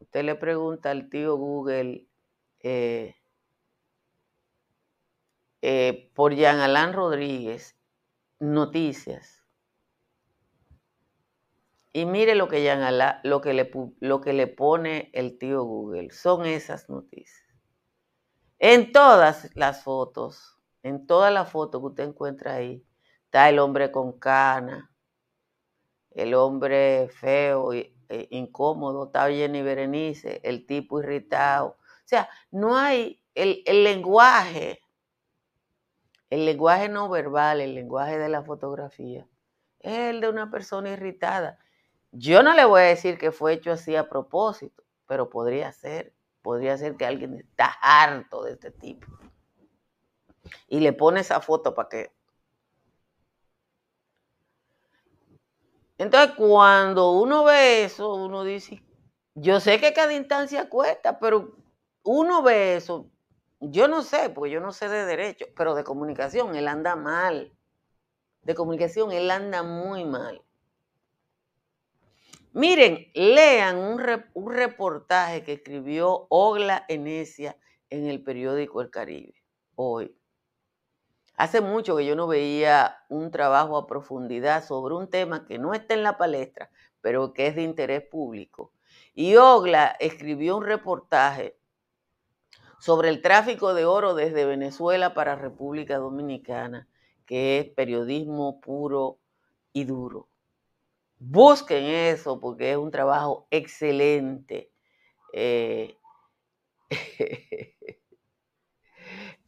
usted 0.00 0.24
le 0.24 0.34
pregunta 0.34 0.90
al 0.90 1.08
tío 1.08 1.36
Google 1.36 2.06
eh, 2.60 3.16
eh, 5.62 6.10
por 6.14 6.34
Jean 6.34 6.60
Alain 6.60 6.92
Rodríguez, 6.92 7.76
noticias 8.38 9.37
y 11.92 12.04
mire 12.04 12.34
lo 12.34 12.48
que, 12.48 12.60
lo, 13.22 13.40
que 13.40 13.54
le, 13.54 13.70
lo 14.00 14.20
que 14.20 14.32
le 14.32 14.46
pone 14.46 15.10
el 15.14 15.38
tío 15.38 15.62
Google. 15.64 16.10
Son 16.10 16.44
esas 16.44 16.88
noticias. 16.88 17.44
En 18.58 18.92
todas 18.92 19.50
las 19.54 19.82
fotos, 19.82 20.58
en 20.82 21.06
todas 21.06 21.32
las 21.32 21.50
fotos 21.50 21.80
que 21.80 21.86
usted 21.86 22.04
encuentra 22.04 22.54
ahí, 22.54 22.84
está 23.24 23.48
el 23.48 23.58
hombre 23.58 23.90
con 23.92 24.18
cana, 24.18 24.90
el 26.10 26.34
hombre 26.34 27.08
feo, 27.08 27.72
e 27.72 27.94
incómodo, 28.30 29.06
está 29.06 29.28
Jenny 29.28 29.62
Berenice, 29.62 30.40
el 30.42 30.66
tipo 30.66 31.00
irritado. 31.00 31.68
O 31.68 32.08
sea, 32.08 32.28
no 32.50 32.76
hay 32.76 33.22
el, 33.34 33.62
el 33.66 33.84
lenguaje, 33.84 34.80
el 36.30 36.44
lenguaje 36.44 36.88
no 36.88 37.08
verbal, 37.08 37.60
el 37.60 37.74
lenguaje 37.74 38.18
de 38.18 38.28
la 38.28 38.42
fotografía, 38.42 39.26
es 39.78 39.98
el 39.98 40.20
de 40.20 40.28
una 40.28 40.50
persona 40.50 40.90
irritada. 40.90 41.58
Yo 42.12 42.42
no 42.42 42.54
le 42.54 42.64
voy 42.64 42.80
a 42.80 42.84
decir 42.84 43.18
que 43.18 43.32
fue 43.32 43.52
hecho 43.52 43.72
así 43.72 43.94
a 43.94 44.08
propósito, 44.08 44.82
pero 45.06 45.28
podría 45.28 45.72
ser, 45.72 46.14
podría 46.42 46.76
ser 46.78 46.96
que 46.96 47.06
alguien 47.06 47.34
está 47.34 47.76
harto 47.82 48.44
de 48.44 48.52
este 48.52 48.70
tipo. 48.70 49.06
Y 50.66 50.80
le 50.80 50.92
pone 50.92 51.20
esa 51.20 51.40
foto 51.40 51.74
para 51.74 51.88
que... 51.88 52.12
Entonces, 55.98 56.34
cuando 56.36 57.12
uno 57.12 57.44
ve 57.44 57.84
eso, 57.84 58.14
uno 58.14 58.44
dice, 58.44 58.82
yo 59.34 59.60
sé 59.60 59.80
que 59.80 59.92
cada 59.92 60.14
instancia 60.14 60.68
cuesta, 60.68 61.18
pero 61.18 61.56
uno 62.04 62.42
ve 62.42 62.76
eso, 62.76 63.10
yo 63.60 63.88
no 63.88 64.02
sé, 64.02 64.30
porque 64.30 64.52
yo 64.52 64.60
no 64.60 64.72
sé 64.72 64.88
de 64.88 65.04
derecho, 65.04 65.46
pero 65.56 65.74
de 65.74 65.84
comunicación, 65.84 66.54
él 66.54 66.68
anda 66.68 66.94
mal. 66.96 67.52
De 68.42 68.54
comunicación, 68.54 69.10
él 69.10 69.30
anda 69.30 69.62
muy 69.62 70.04
mal. 70.04 70.42
Miren, 72.52 73.10
lean 73.14 73.76
un, 73.76 73.98
reportaje 74.50 75.44
que 75.44 75.52
escribió 75.52 76.26
Ogla 76.30 76.84
Enesia 76.88 77.58
en 77.90 78.06
el 78.06 78.22
periódico 78.22 78.80
El 78.80 78.90
Caribe 78.90 79.34
hoy. 79.74 80.16
Hace 81.34 81.60
mucho 81.60 81.96
que 81.96 82.06
yo 82.06 82.16
no 82.16 82.26
veía 82.26 83.04
un 83.10 83.30
trabajo 83.30 83.76
a 83.76 83.86
profundidad 83.86 84.64
sobre 84.64 84.94
un 84.94 85.10
tema 85.10 85.46
que 85.46 85.58
no 85.58 85.74
está 85.74 85.92
en 85.92 86.02
la 86.02 86.16
palestra, 86.16 86.70
pero 87.02 87.34
que 87.34 87.48
es 87.48 87.54
de 87.54 87.62
interés 87.62 88.02
público. 88.02 88.72
Y 89.14 89.36
Ogla 89.36 89.94
escribió 90.00 90.56
un 90.56 90.64
reportaje 90.64 91.58
sobre 92.80 93.10
el 93.10 93.20
tráfico 93.20 93.74
de 93.74 93.84
oro 93.84 94.14
desde 94.14 94.46
Venezuela 94.46 95.12
para 95.12 95.36
República 95.36 95.98
Dominicana, 95.98 96.88
que 97.26 97.58
es 97.58 97.68
periodismo 97.68 98.60
puro 98.60 99.18
y 99.74 99.84
duro. 99.84 100.27
Busquen 101.18 101.84
eso 101.84 102.38
porque 102.40 102.72
es 102.72 102.76
un 102.76 102.90
trabajo 102.90 103.46
excelente. 103.50 104.72
Eh, 105.32 105.98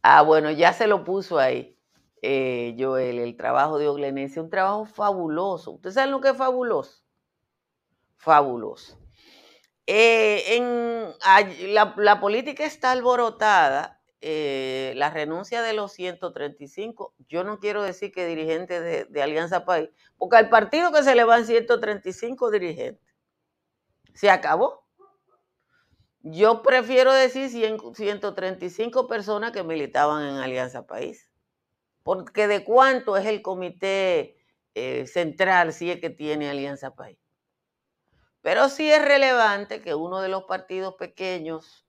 ah, 0.03 0.21
bueno, 0.21 0.51
ya 0.51 0.73
se 0.73 0.87
lo 0.87 1.03
puso 1.03 1.39
ahí, 1.39 1.77
eh, 2.21 2.75
Joel, 2.77 3.19
el 3.19 3.37
trabajo 3.37 3.79
de 3.79 3.87
Oglenesia, 3.87 4.41
un 4.41 4.49
trabajo 4.49 4.85
fabuloso. 4.85 5.71
¿Ustedes 5.71 5.95
saben 5.95 6.11
lo 6.11 6.21
que 6.21 6.29
es 6.29 6.37
fabuloso? 6.37 7.03
Fabuloso. 8.17 8.99
Eh, 9.87 10.59
la, 11.67 12.19
política 12.19 12.65
está 12.65 12.91
alborotada. 12.91 14.00
La 14.21 15.09
renuncia 15.09 15.61
de 15.61 15.73
los 15.73 15.93
135, 15.93 17.15
yo 17.27 17.43
no 17.43 17.59
quiero 17.59 17.81
decir 17.81 18.11
que 18.11 18.27
dirigentes 18.27 19.09
de, 19.09 19.21
Alianza 19.21 19.65
País, 19.65 19.89
porque 20.17 20.37
al 20.37 20.49
partido 20.49 20.91
que 20.91 21.03
se 21.03 21.15
le 21.15 21.23
van 21.23 21.45
135 21.45 22.51
dirigentes, 22.51 23.11
se 24.13 24.29
acabó. 24.29 24.85
Yo 26.23 26.61
prefiero 26.61 27.13
decir 27.13 27.49
135 27.49 29.07
personas 29.07 29.51
que 29.51 29.63
militaban 29.63 30.23
en 30.27 30.35
Alianza 30.35 30.85
País. 30.85 31.29
Porque 32.03 32.47
de 32.47 32.63
cuánto 32.63 33.17
es 33.17 33.25
el 33.25 33.41
comité 33.41 34.37
eh, 34.75 35.07
central 35.07 35.73
si 35.73 35.91
es 35.91 35.99
que 35.99 36.09
tiene 36.09 36.49
Alianza 36.49 36.95
País. 36.95 37.17
Pero 38.41 38.69
sí 38.69 38.91
es 38.91 39.03
relevante 39.03 39.81
que 39.81 39.93
uno 39.93 40.21
de 40.21 40.29
los 40.29 40.43
partidos 40.43 40.95
pequeños, 40.95 41.85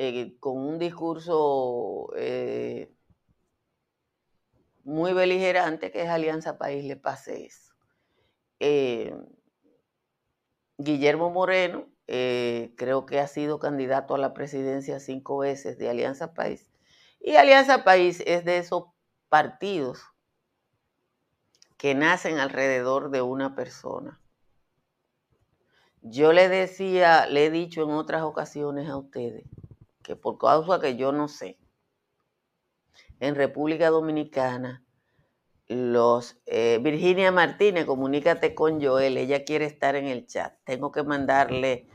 eh, 0.00 0.36
con 0.38 0.56
un 0.58 0.78
discurso 0.78 2.12
eh, 2.16 2.94
muy 4.84 5.12
beligerante 5.12 5.90
que 5.90 6.02
es 6.02 6.08
Alianza 6.08 6.56
País 6.56 6.84
le 6.84 6.94
pase 6.94 7.46
eso. 7.46 7.74
Eh, 8.60 9.12
Guillermo 10.76 11.30
Moreno, 11.30 11.88
creo 12.06 13.06
que 13.06 13.18
ha 13.18 13.26
sido 13.26 13.58
candidato 13.58 14.14
a 14.14 14.18
la 14.18 14.34
presidencia 14.34 15.00
cinco 15.00 15.38
veces 15.38 15.78
de 15.78 15.90
Alianza 15.90 16.32
País. 16.32 16.70
Y 17.18 17.34
Alianza 17.34 17.82
País 17.82 18.22
es 18.24 18.44
de 18.44 18.58
esos 18.58 18.84
partidos 19.28 20.00
que 21.76 21.96
nacen 21.96 22.38
alrededor 22.38 23.10
de 23.10 23.22
una 23.22 23.56
persona. 23.56 24.20
Yo 26.02 26.32
le 26.32 26.48
decía, 26.48 27.26
le 27.26 27.46
he 27.46 27.50
dicho 27.50 27.82
en 27.82 27.90
otras 27.90 28.22
ocasiones 28.22 28.88
a 28.88 28.96
ustedes, 28.96 29.44
que 30.08 30.16
por 30.16 30.38
causa 30.38 30.80
que 30.80 30.96
yo 30.96 31.12
no 31.12 31.28
sé, 31.28 31.58
en 33.20 33.34
República 33.34 33.90
Dominicana, 33.90 34.82
los 35.66 36.40
eh, 36.46 36.80
Virginia 36.82 37.30
Martínez, 37.30 37.84
comunícate 37.84 38.54
con 38.54 38.82
Joel, 38.82 39.18
ella 39.18 39.44
quiere 39.44 39.66
estar 39.66 39.96
en 39.96 40.06
el 40.06 40.26
chat. 40.26 40.54
Tengo 40.64 40.92
que 40.92 41.02
mandarle 41.02 41.86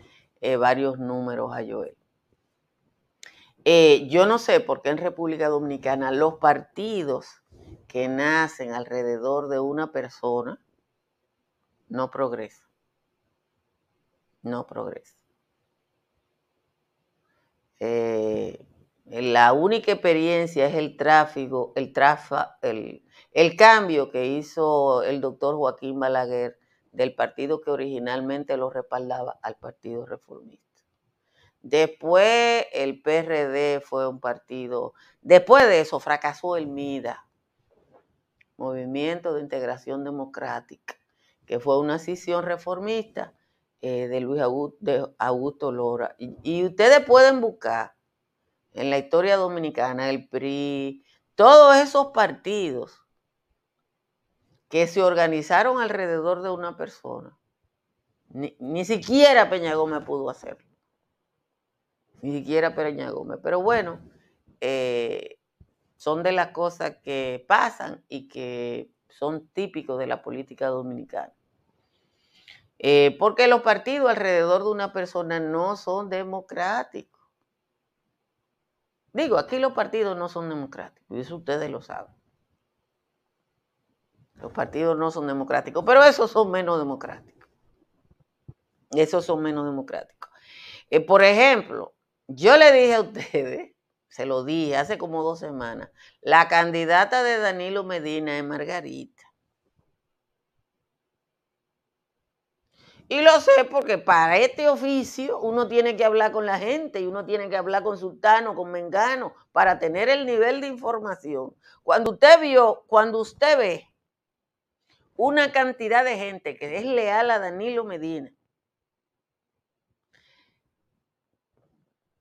eh, 0.41 0.57
varios 0.57 0.99
números 0.99 1.51
a 1.57 1.65
Joel. 1.67 1.97
Eh, 3.65 4.07
yo 4.09 4.27
no 4.27 4.37
sé 4.37 4.59
por 4.59 4.83
qué 4.83 4.89
en 4.89 4.99
República 4.99 5.49
Dominicana 5.49 6.11
los 6.11 6.35
partidos 6.35 7.41
que 7.87 8.07
nacen 8.09 8.73
alrededor 8.73 9.47
de 9.47 9.59
una 9.59 9.91
persona 9.91 10.59
no 11.89 12.11
progresan. 12.11 12.69
No 14.43 14.67
progresan. 14.67 15.22
La 19.05 19.53
única 19.53 19.91
experiencia 19.91 20.67
es 20.67 20.75
el 20.75 20.95
tráfico, 20.97 21.73
el, 21.75 21.91
trafa, 21.93 22.57
el, 22.61 23.03
el 23.31 23.55
cambio 23.55 24.09
que 24.09 24.25
hizo 24.25 25.03
el 25.03 25.21
doctor 25.21 25.55
Joaquín 25.55 25.99
Balaguer 25.99 26.57
del 26.91 27.15
partido 27.15 27.61
que 27.61 27.71
originalmente 27.71 28.55
lo 28.57 28.69
respaldaba 28.69 29.39
al 29.41 29.55
Partido 29.55 30.05
Reformista. 30.05 30.63
Después 31.61 32.65
el 32.73 33.01
PRD 33.01 33.81
fue 33.81 34.07
un 34.07 34.19
partido, 34.19 34.93
después 35.21 35.65
de 35.65 35.79
eso 35.79 35.99
fracasó 35.99 36.57
el 36.57 36.67
MIDA, 36.67 37.27
Movimiento 38.57 39.33
de 39.33 39.41
Integración 39.41 40.03
Democrática, 40.03 40.95
que 41.45 41.59
fue 41.59 41.79
una 41.79 41.93
decisión 41.93 42.43
reformista 42.45 43.33
eh, 43.83 44.07
de 44.07 44.21
Luis 44.21 44.41
Augusto, 44.41 44.77
de 44.79 45.05
Augusto 45.19 45.71
Lora. 45.71 46.15
y 46.17 46.63
ustedes 46.63 47.01
pueden 47.05 47.41
buscar 47.41 47.93
en 48.71 48.89
la 48.89 48.97
historia 48.97 49.35
dominicana, 49.35 50.09
el 50.09 50.29
PRI, 50.29 51.05
todos 51.35 51.75
esos 51.75 52.07
partidos 52.07 53.03
que 54.69 54.87
se 54.87 55.03
organizaron 55.03 55.81
alrededor 55.81 56.41
de 56.41 56.49
una 56.49 56.77
persona. 56.77 57.37
Ni, 58.29 58.85
siquiera 58.85 59.49
Peña 59.49 59.75
Gómez 59.75 60.03
pudo 60.03 60.29
hacerlo. 60.29 60.65
Ni 62.21 62.31
siquiera 62.31 62.73
Peña 62.73 63.11
Gómez. 63.11 63.39
Pero 63.43 63.61
bueno, 63.61 63.99
eh, 64.61 65.37
son 65.97 66.23
de 66.23 66.31
las 66.31 66.47
cosas 66.47 66.95
que 67.03 67.45
pasan 67.47 68.03
y 68.07 68.27
que 68.27 68.89
son 69.09 69.47
típicos 69.49 69.99
de 69.99 70.07
la 70.07 70.23
política 70.23 70.67
dominicana. 70.67 71.33
Eh, 72.85 73.15
porque 73.17 73.47
los 73.47 73.61
partidos 73.61 74.09
alrededor 74.09 74.65
de 74.65 74.69
una 74.69 74.91
persona 74.91 75.39
no 75.39 75.77
son 75.77 76.09
democráticos. 76.09 77.21
Digo, 79.13 79.37
aquí 79.37 79.57
los 79.57 79.71
partidos 79.71 80.17
no 80.17 80.27
son 80.27 80.49
democráticos, 80.49 81.05
y 81.17 81.21
eso 81.21 81.37
ustedes 81.37 81.71
lo 81.71 81.81
saben. 81.81 82.13
Los 84.33 84.51
partidos 84.51 84.97
no 84.97 85.11
son 85.11 85.27
democráticos, 85.27 85.81
pero 85.85 86.03
esos 86.03 86.29
son 86.29 86.51
menos 86.51 86.77
democráticos. 86.77 87.47
Esos 88.91 89.23
son 89.23 89.41
menos 89.41 89.63
democráticos. 89.65 90.29
Eh, 90.89 90.99
por 90.99 91.23
ejemplo, 91.23 91.95
yo 92.27 92.57
le 92.57 92.73
dije 92.73 92.95
a 92.95 93.01
ustedes, 93.01 93.73
se 94.09 94.25
lo 94.25 94.43
dije 94.43 94.75
hace 94.75 94.97
como 94.97 95.23
dos 95.23 95.39
semanas, 95.39 95.89
la 96.21 96.49
candidata 96.49 97.23
de 97.23 97.37
Danilo 97.37 97.85
Medina 97.85 98.37
es 98.37 98.43
Margarita. 98.43 99.23
Y 103.09 103.21
lo 103.21 103.39
sé 103.41 103.65
porque 103.69 103.97
para 103.97 104.37
este 104.37 104.69
oficio 104.69 105.39
uno 105.39 105.67
tiene 105.67 105.95
que 105.95 106.05
hablar 106.05 106.31
con 106.31 106.45
la 106.45 106.57
gente 106.57 106.99
y 107.01 107.05
uno 107.05 107.25
tiene 107.25 107.49
que 107.49 107.57
hablar 107.57 107.83
con 107.83 107.97
sultano, 107.97 108.55
con 108.55 108.71
mengano, 108.71 109.33
para 109.51 109.77
tener 109.77 110.09
el 110.09 110.25
nivel 110.25 110.61
de 110.61 110.67
información. 110.67 111.53
Cuando 111.83 112.11
usted 112.11 112.39
vio, 112.39 112.83
cuando 112.87 113.19
usted 113.19 113.57
ve 113.57 113.89
una 115.15 115.51
cantidad 115.51 116.03
de 116.03 116.17
gente 116.17 116.57
que 116.57 116.77
es 116.77 116.85
leal 116.85 117.29
a 117.29 117.39
Danilo 117.39 117.83
Medina, 117.83 118.31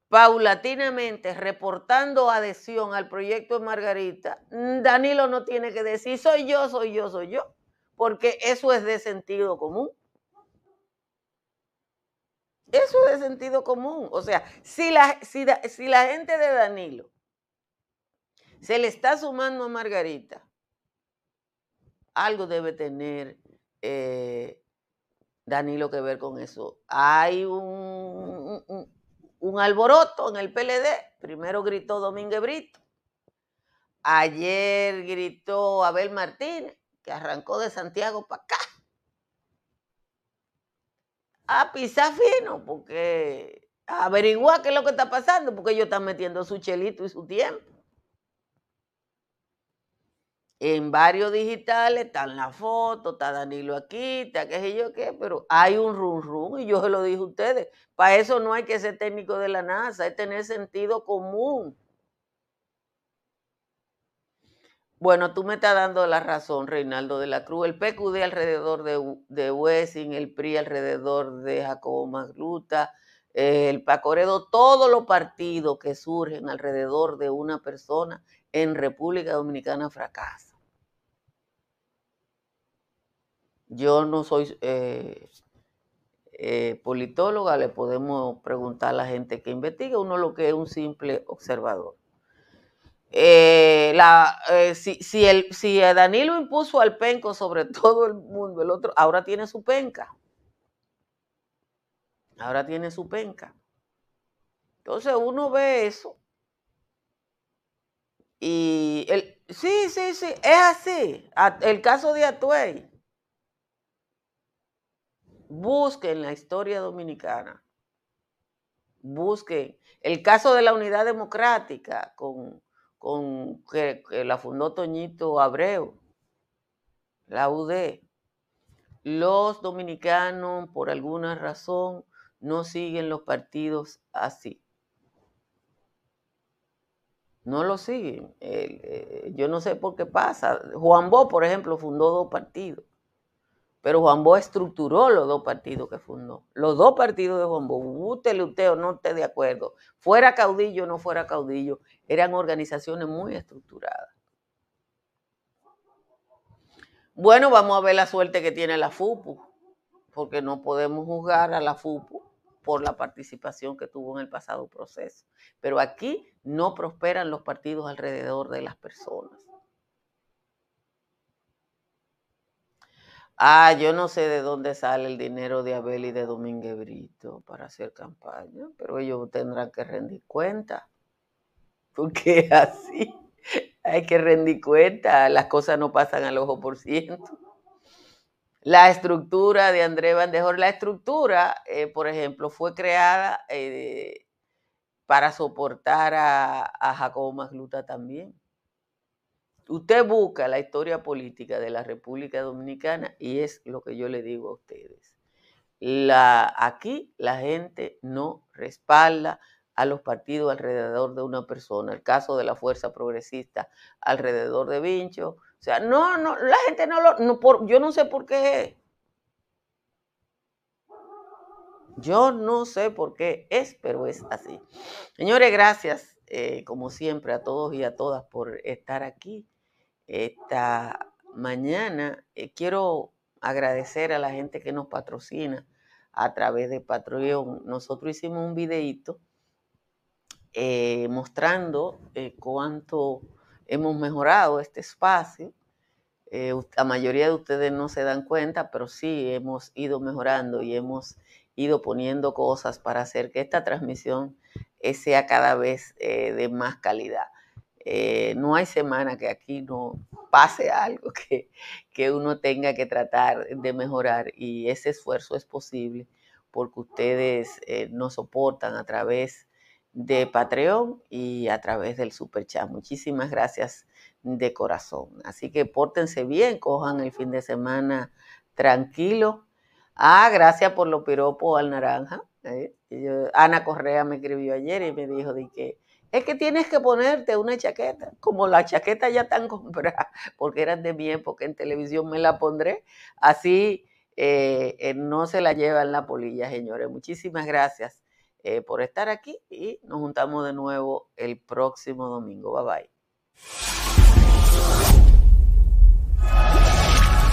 paulatinamente 0.09 1.33
reportando 1.33 2.29
adhesión 2.29 2.93
al 2.93 3.09
proyecto 3.09 3.59
de 3.59 3.65
Margarita, 3.65 4.43
Danilo 4.51 5.27
no 5.27 5.45
tiene 5.45 5.73
que 5.73 5.83
decir 5.83 6.19
soy 6.19 6.47
yo, 6.47 6.69
soy 6.69 6.93
yo, 6.93 7.09
soy 7.09 7.29
yo, 7.29 7.55
porque 7.97 8.39
eso 8.43 8.73
es 8.73 8.85
de 8.85 8.99
sentido 8.99 9.57
común. 9.57 9.89
Eso 12.73 13.07
es 13.07 13.21
de 13.21 13.27
sentido 13.27 13.63
común. 13.63 14.09
O 14.11 14.23
sea, 14.23 14.45
si 14.63 14.91
la, 14.91 15.19
si, 15.21 15.45
la 15.45 16.07
gente 16.07 16.37
de 16.39 16.53
Danilo 16.53 17.11
se 18.61 18.79
le 18.79 18.89
está 18.89 19.19
sumando 19.19 19.65
a 19.65 19.69
Margarita, 19.69 20.43
algo 22.15 22.47
debe 22.47 22.73
tener 22.73 23.39
eh, 23.83 24.63
Danilo 25.45 25.91
que 25.91 26.01
ver 26.01 26.19
con 26.19 26.39
eso. 26.41 26.79
Hay 26.89 27.45
un, 27.45 28.65
un 29.41 29.61
alboroto 29.61 30.31
en 30.31 30.37
el 30.37 30.53
PLD. 30.53 30.87
Primero 31.21 31.63
gritó 31.63 32.01
Domínguez 32.01 32.41
Brito. 32.41 32.81
Ayer 34.03 35.05
gritó 35.05 35.85
Abel 35.85 36.11
Martínez, 36.11 36.77
que 37.03 37.13
arrancó 37.13 37.59
de 37.59 37.71
Santiago 37.71 38.27
para 38.27 38.43
acá. 38.43 38.57
A 41.47 41.73
pisar 41.73 42.13
fino, 42.13 42.65
porque 42.65 43.69
averiguar 43.87 44.63
qué 44.63 44.69
es 44.69 44.75
lo 44.75 44.83
que 44.85 44.91
está 44.91 45.11
pasando, 45.11 45.55
porque 45.55 45.73
ellos 45.73 45.85
están 45.85 46.05
metiendo 46.05 46.45
su 46.45 46.59
chelito 46.59 47.05
y 47.05 47.09
su 47.09 47.27
tiempo. 47.27 47.73
En 50.61 50.93
varios 50.93 51.33
digitales 51.33 52.07
están 52.07 52.37
las 52.37 52.55
fotos, 52.55 53.15
está 53.15 53.33
Danilo 53.33 53.75
aquí, 53.75 54.21
está 54.21 54.47
qué 54.47 54.61
sé 54.61 54.77
yo 54.77 54.93
qué, 54.93 55.13
pero 55.13 55.45
hay 55.49 55.77
un 55.77 55.97
run 55.97 56.23
run 56.23 56.61
y 56.61 56.67
yo 56.67 56.81
se 56.81 56.89
lo 56.89 57.03
dije 57.03 57.19
a 57.19 57.23
ustedes. 57.23 57.69
Para 57.97 58.15
eso 58.15 58.39
no 58.39 58.53
hay 58.53 58.63
que 58.63 58.79
ser 58.79 58.97
técnico 58.97 59.39
de 59.39 59.49
la 59.49 59.63
NASA, 59.63 60.05
hay 60.05 60.15
tener 60.15 60.45
sentido 60.45 61.05
común. 61.05 61.77
Bueno, 65.03 65.35
tú 65.35 65.43
me 65.43 65.55
estás 65.55 65.75
dando 65.75 66.07
la 66.07 66.21
razón, 66.21 66.69
Reinaldo 66.69 67.19
de 67.19 67.27
la 67.27 67.45
Cruz. 67.45 67.67
El 67.67 67.77
PQD 67.77 68.23
alrededor 68.23 68.85
de, 68.85 69.17
de 69.29 69.51
Wessing, 69.51 70.13
el 70.13 70.33
PRI 70.33 70.59
alrededor 70.59 71.43
de 71.43 71.65
Jacobo 71.65 72.07
Magluta, 72.07 72.95
el 73.35 73.83
Pacoredo, 73.83 74.47
todos 74.47 74.89
los 74.89 75.05
partidos 75.07 75.81
que 75.81 75.97
surgen 75.97 76.49
alrededor 76.49 77.19
de 77.19 77.31
una 77.31 77.59
persona 77.65 78.23
en 78.53 78.77
República 78.77 79.33
Dominicana 79.33 79.91
fracasan. 79.91 80.61
Yo 83.67 84.05
no 84.05 84.23
soy 84.23 84.57
eh, 84.61 85.29
eh, 86.35 86.81
politóloga, 86.85 87.57
le 87.57 87.69
podemos 87.69 88.41
preguntar 88.43 88.91
a 88.91 88.93
la 88.93 89.07
gente 89.07 89.43
que 89.43 89.51
investiga, 89.51 89.99
uno 89.99 90.17
lo 90.17 90.33
que 90.33 90.47
es 90.47 90.55
un 90.55 90.69
simple 90.69 91.25
observador. 91.27 91.97
Eh, 93.15 94.73
si, 94.75 94.95
si, 94.95 95.27
el, 95.27 95.53
si 95.53 95.79
Danilo 95.81 96.41
impuso 96.41 96.81
al 96.81 96.97
penco 96.97 97.35
sobre 97.35 97.65
todo 97.67 98.07
el 98.07 98.15
mundo, 98.15 98.63
el 98.63 98.71
otro 98.71 98.93
ahora 98.97 99.25
tiene 99.25 99.47
su 99.47 99.63
penca. 99.63 100.17
Ahora 102.39 102.67
tiene 102.67 102.91
su 102.91 103.09
penca. 103.09 103.55
Entonces 104.79 105.15
uno 105.15 105.51
ve 105.51 105.87
eso. 105.87 106.19
Y 108.41 109.07
el, 109.09 109.41
sí, 109.49 109.89
sí, 109.89 110.15
sí, 110.15 110.27
es 110.43 110.59
así. 110.59 111.31
El 111.61 111.81
caso 111.81 112.13
de 112.13 112.25
Atuey 112.25 112.91
busquen 115.49 116.23
la 116.23 116.33
historia 116.33 116.81
dominicana, 116.81 117.63
busquen 119.01 119.79
el 120.01 120.23
caso 120.23 120.55
de 120.55 120.63
la 120.63 120.73
unidad 120.73 121.05
democrática 121.05 122.15
con, 122.17 122.61
con 123.03 123.65
que, 123.65 124.05
la 124.25 124.39
fundó 124.39 124.75
Toñito 124.75 125.41
Abreu, 125.41 125.99
la 127.27 127.51
UD. 127.51 128.01
Los 129.03 129.61
dominicanos, 129.61 130.69
por 130.73 130.89
alguna 130.89 131.35
razón, 131.35 132.05
no 132.39 132.63
siguen 132.63 133.09
los 133.09 133.23
partidos 133.23 134.01
así. 134.13 134.63
No 137.43 137.65
lo 137.65 137.77
siguen. 137.77 138.37
Eh, 138.39 139.33
yo 139.35 139.49
no 139.49 139.61
sé 139.61 139.75
por 139.75 139.97
qué 139.97 140.07
pasa. 140.07 140.61
Juan 140.73 141.11
Bo, 141.11 141.27
por 141.27 141.43
ejemplo, 141.45 141.79
fundó 141.79 142.11
dos 142.11 142.29
partidos. 142.31 142.85
Pero 143.83 144.01
Juan 144.01 144.23
Bo 144.25 144.37
estructuró 144.37 145.11
los 145.11 145.27
dos 145.29 145.43
partidos 145.43 145.89
que 145.91 145.99
fundó. 145.99 146.45
Los 146.55 146.79
dos 146.79 146.95
partidos 146.97 147.41
de 147.41 147.45
Juan 147.45 147.67
Bo, 147.67 147.77
útele 147.79 148.45
usted 148.45 148.71
o 148.71 148.77
no 148.77 148.93
esté 148.93 149.13
de 149.13 149.25
acuerdo, 149.25 149.75
fuera 149.99 150.35
caudillo 150.35 150.85
o 150.85 150.87
no 150.87 150.99
fuera 150.99 151.27
caudillo, 151.27 151.81
eran 152.07 152.33
organizaciones 152.33 153.09
muy 153.09 153.35
estructuradas. 153.35 154.09
Bueno, 157.15 157.51
vamos 157.51 157.77
a 157.77 157.81
ver 157.81 157.97
la 157.97 158.07
suerte 158.07 158.41
que 158.41 158.53
tiene 158.53 158.79
la 158.79 158.91
FUPU, 158.91 159.45
porque 160.15 160.41
no 160.41 160.63
podemos 160.63 161.05
juzgar 161.05 161.53
a 161.53 161.61
la 161.61 161.75
FUPU 161.75 162.23
por 162.63 162.83
la 162.83 162.97
participación 162.97 163.77
que 163.77 163.89
tuvo 163.89 164.17
en 164.17 164.23
el 164.25 164.31
pasado 164.31 164.69
proceso. 164.69 165.27
Pero 165.61 165.81
aquí 165.81 166.33
no 166.45 166.75
prosperan 166.75 167.31
los 167.31 167.43
partidos 167.43 167.91
alrededor 167.91 168.49
de 168.49 168.63
las 168.63 168.77
personas. 168.77 169.52
Ah, 173.37 173.73
yo 173.75 173.93
no 173.93 174.09
sé 174.09 174.23
de 174.23 174.41
dónde 174.41 174.75
sale 174.75 175.07
el 175.07 175.19
dinero 175.19 175.63
de 175.63 175.75
Abel 175.75 176.05
y 176.07 176.13
de 176.13 176.25
Domínguez 176.25 176.79
Brito 176.79 177.41
para 177.47 177.67
hacer 177.67 177.93
campaña, 177.93 178.69
pero 178.79 178.99
ellos 178.99 179.31
tendrán 179.31 179.71
que 179.71 179.85
rendir 179.85 180.23
cuenta. 180.27 180.89
Porque 181.95 182.49
así. 182.53 183.15
Hay 183.85 184.07
que 184.07 184.19
rendir 184.19 184.61
cuenta, 184.61 185.29
las 185.29 185.47
cosas 185.47 185.79
no 185.79 185.93
pasan 185.93 186.25
al 186.25 186.39
ojo 186.39 186.61
por 186.61 186.79
ciento. 186.79 187.39
La 188.63 188.91
estructura 188.91 189.73
de 189.73 189.83
André 189.83 190.15
Bandejor, 190.15 190.59
la 190.59 190.69
estructura, 190.69 191.63
eh, 191.67 191.87
por 191.89 192.07
ejemplo, 192.09 192.49
fue 192.51 192.75
creada 192.75 193.45
eh, 193.49 194.27
para 195.07 195.33
soportar 195.33 196.15
a, 196.15 196.65
a 196.65 196.95
Jacobo 196.95 197.33
Magluta 197.33 197.87
también. 197.87 198.35
Usted 199.73 200.07
busca 200.07 200.49
la 200.49 200.59
historia 200.59 201.03
política 201.03 201.59
de 201.59 201.71
la 201.71 201.83
República 201.83 202.43
Dominicana 202.43 203.17
y 203.19 203.39
es 203.39 203.63
lo 203.65 203.81
que 203.81 203.97
yo 203.97 204.07
le 204.07 204.21
digo 204.21 204.51
a 204.51 204.53
ustedes. 204.53 205.17
Aquí 206.59 207.15
la 207.17 207.39
gente 207.39 207.99
no 208.03 208.47
respalda 208.53 209.41
a 209.75 209.87
los 209.87 210.03
partidos 210.03 210.53
alrededor 210.53 211.15
de 211.15 211.23
una 211.23 211.47
persona. 211.47 211.95
El 211.95 212.03
caso 212.03 212.37
de 212.37 212.45
la 212.45 212.55
Fuerza 212.55 212.93
Progresista 212.93 213.71
alrededor 214.03 214.69
de 214.69 214.81
Vincho. 214.81 215.37
O 215.39 215.63
sea, 215.63 215.81
no, 215.81 216.19
no, 216.19 216.37
la 216.37 216.59
gente 216.67 216.87
no 216.87 217.01
lo, 217.01 217.67
yo 217.67 217.81
no 217.81 217.93
sé 217.93 218.05
por 218.05 218.27
qué 218.27 218.77
Yo 221.97 222.31
no 222.31 222.67
sé 222.67 222.91
por 222.91 223.15
qué 223.15 223.47
es, 223.49 223.79
pero 223.81 224.07
es 224.07 224.23
así. 224.31 224.61
Señores, 225.17 225.51
gracias, 225.51 226.19
eh, 226.27 226.63
como 226.65 226.91
siempre, 226.91 227.33
a 227.33 227.43
todos 227.43 227.73
y 227.73 227.85
a 227.85 227.97
todas 227.97 228.25
por 228.25 228.61
estar 228.65 229.03
aquí 229.03 229.49
esta 230.13 231.11
mañana. 231.35 232.23
Eh, 232.35 232.53
quiero 232.53 233.15
agradecer 233.41 234.13
a 234.13 234.19
la 234.19 234.31
gente 234.31 234.61
que 234.61 234.73
nos 234.73 234.87
patrocina 234.87 235.67
a 236.13 236.35
través 236.35 236.69
de 236.69 236.81
Patreon. 236.81 237.63
Nosotros 237.65 238.11
hicimos 238.17 238.47
un 238.47 238.55
videíto 238.55 239.19
eh, 240.53 241.09
mostrando 241.09 241.99
eh, 242.15 242.37
cuánto 242.39 243.23
hemos 243.67 243.97
mejorado 243.97 244.61
este 244.61 244.81
espacio. 244.81 245.55
la 246.31 246.85
mayoría 246.85 247.29
de 247.29 247.35
ustedes 247.35 247.73
no 247.73 247.89
se 247.89 248.03
dan 248.05 248.25
cuenta, 248.25 248.71
pero 248.71 248.89
sí 248.89 249.33
hemos 249.33 249.73
ido 249.75 249.99
mejorando 250.01 250.63
y 250.63 250.77
hemos 250.77 251.17
ido 251.57 251.81
poniendo 251.81 252.35
cosas 252.35 252.79
para 252.79 253.01
hacer 253.01 253.31
que 253.31 253.41
esta 253.41 253.65
transmisión 253.65 254.37
sea 254.95 255.27
cada 255.27 255.55
vez 255.55 255.95
de 255.99 256.49
más 256.51 256.77
calidad. 256.77 257.32
Eh, 257.85 258.35
no 258.37 258.55
hay 258.55 258.67
semana 258.67 259.17
que 259.17 259.29
aquí 259.29 259.63
no 259.63 260.01
pase 260.31 260.71
algo 260.71 261.13
que, 261.29 261.51
que, 261.93 262.13
uno 262.13 262.39
tenga 262.39 262.75
que 262.75 262.87
tratar 262.87 263.47
de 263.49 263.73
mejorar 263.73 264.33
y 264.35 264.69
ese 264.69 264.91
esfuerzo 264.91 265.37
es 265.37 265.45
posible 265.45 266.07
porque 266.53 266.81
ustedes 266.81 267.61
eh, 267.67 267.89
nos 267.91 268.15
soportan 268.15 268.77
a 268.77 268.85
través 268.85 269.49
de 269.93 270.27
Patreon 270.27 271.03
y 271.11 271.49
a 271.49 271.61
través 271.61 271.97
del 271.97 272.13
Super 272.13 272.47
Chat. 272.47 272.71
Muchísimas 272.71 273.31
gracias 273.31 273.87
de 274.23 274.53
corazón. 274.53 275.11
Así 275.25 275.51
que 275.51 275.67
pórtense 275.67 276.25
bien, 276.25 276.59
cojan 276.59 277.01
el 277.01 277.13
fin 277.13 277.31
de 277.31 277.43
semana 277.43 278.13
tranquilo. 278.55 279.47
Ah, 279.95 280.31
gracias 280.33 280.73
por 280.73 280.89
los 280.89 281.05
piropos 281.05 281.59
al 281.59 281.71
naranja. 281.71 282.23
¿eh? 282.45 282.75
Ana 283.35 283.65
Correa 283.65 284.05
me 284.05 284.17
escribió 284.17 284.55
ayer 284.55 284.83
y 284.83 284.93
me 284.93 285.07
dijo 285.07 285.33
de 285.33 285.49
que 285.49 285.79
es 286.13 286.25
que 286.25 286.35
tienes 286.35 286.69
que 286.69 286.79
ponerte 286.79 287.37
una 287.37 287.57
chaqueta. 287.57 288.13
Como 288.21 288.47
la 288.47 288.65
chaqueta 288.65 289.09
ya 289.09 289.23
están 289.23 289.49
compradas, 289.49 290.07
porque 290.37 290.63
eran 290.63 290.83
de 290.83 290.93
mi 290.93 291.11
época 291.11 291.45
en 291.45 291.55
televisión, 291.55 292.09
me 292.09 292.19
la 292.19 292.39
pondré. 292.39 292.85
Así 293.17 293.87
eh, 294.17 294.77
eh, 294.79 294.95
no 294.95 295.27
se 295.27 295.41
la 295.41 295.55
lleva 295.55 295.83
en 295.83 295.91
la 295.91 296.07
polilla, 296.07 296.51
señores. 296.51 296.91
Muchísimas 296.91 297.47
gracias 297.47 298.05
eh, 298.45 298.61
por 298.61 298.83
estar 298.83 299.09
aquí 299.09 299.39
y 299.49 299.81
nos 299.85 299.99
juntamos 299.99 300.45
de 300.45 300.53
nuevo 300.53 301.11
el 301.17 301.39
próximo 301.41 302.09
domingo. 302.09 302.53
Bye 302.63 302.91
bye. 303.35 304.22